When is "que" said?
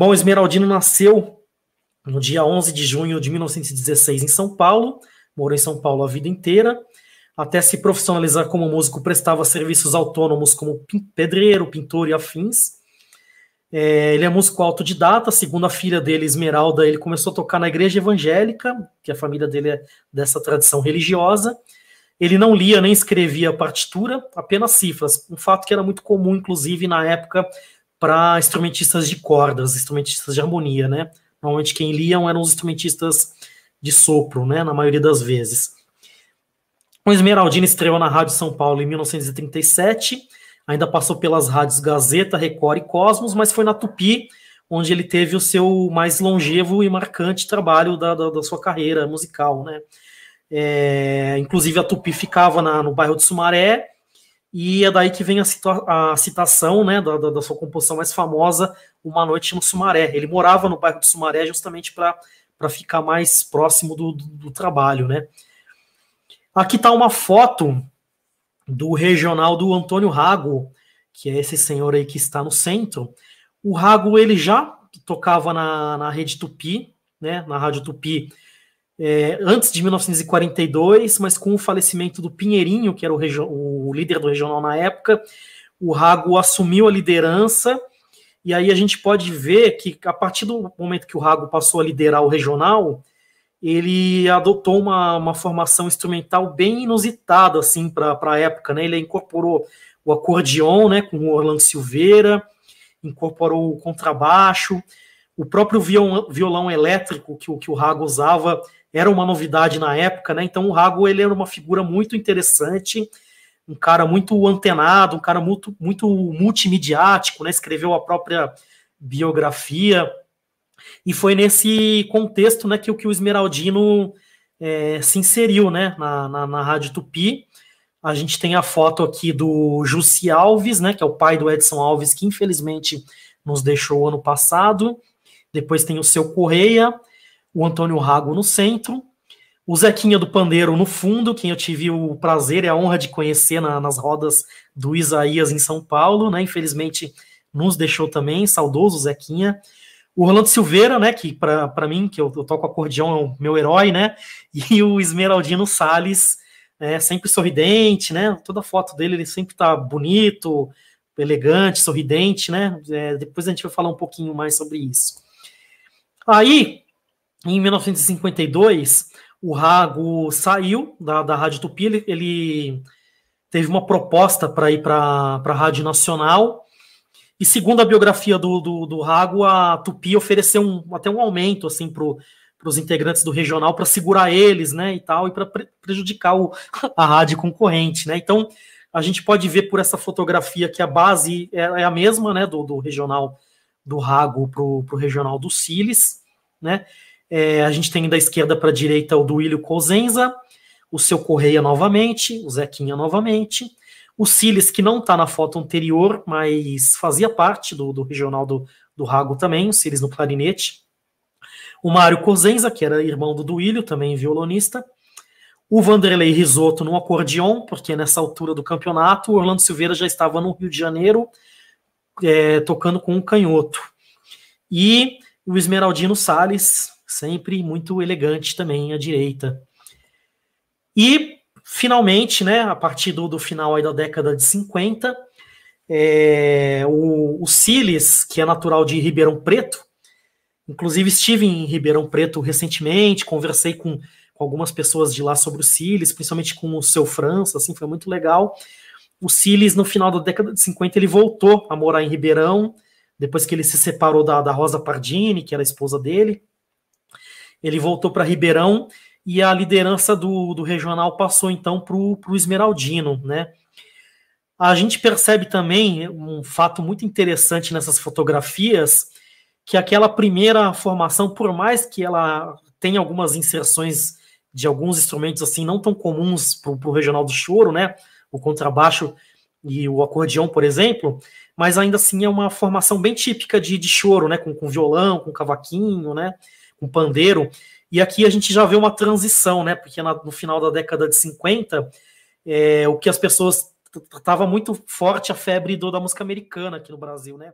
19.02-19.12, 25.66-25.74, 55.10-55.22, 71.12-71.30, 72.04-72.16, 82.92-83.06, 89.78-89.98, 91.06-91.16, 107.36-107.54, 107.58-107.70, 122.78-122.92, 122.94-123.06, 130.94-131.02, 132.14-132.26, 151.12-151.32, 152.08-152.20, 190.68-190.82, 204.70-204.82, 212.70-212.84, 238.24-238.40, 253.44-253.54, 255.42-255.54, 269.64-269.76, 271.86-272.04, 292.96-293.08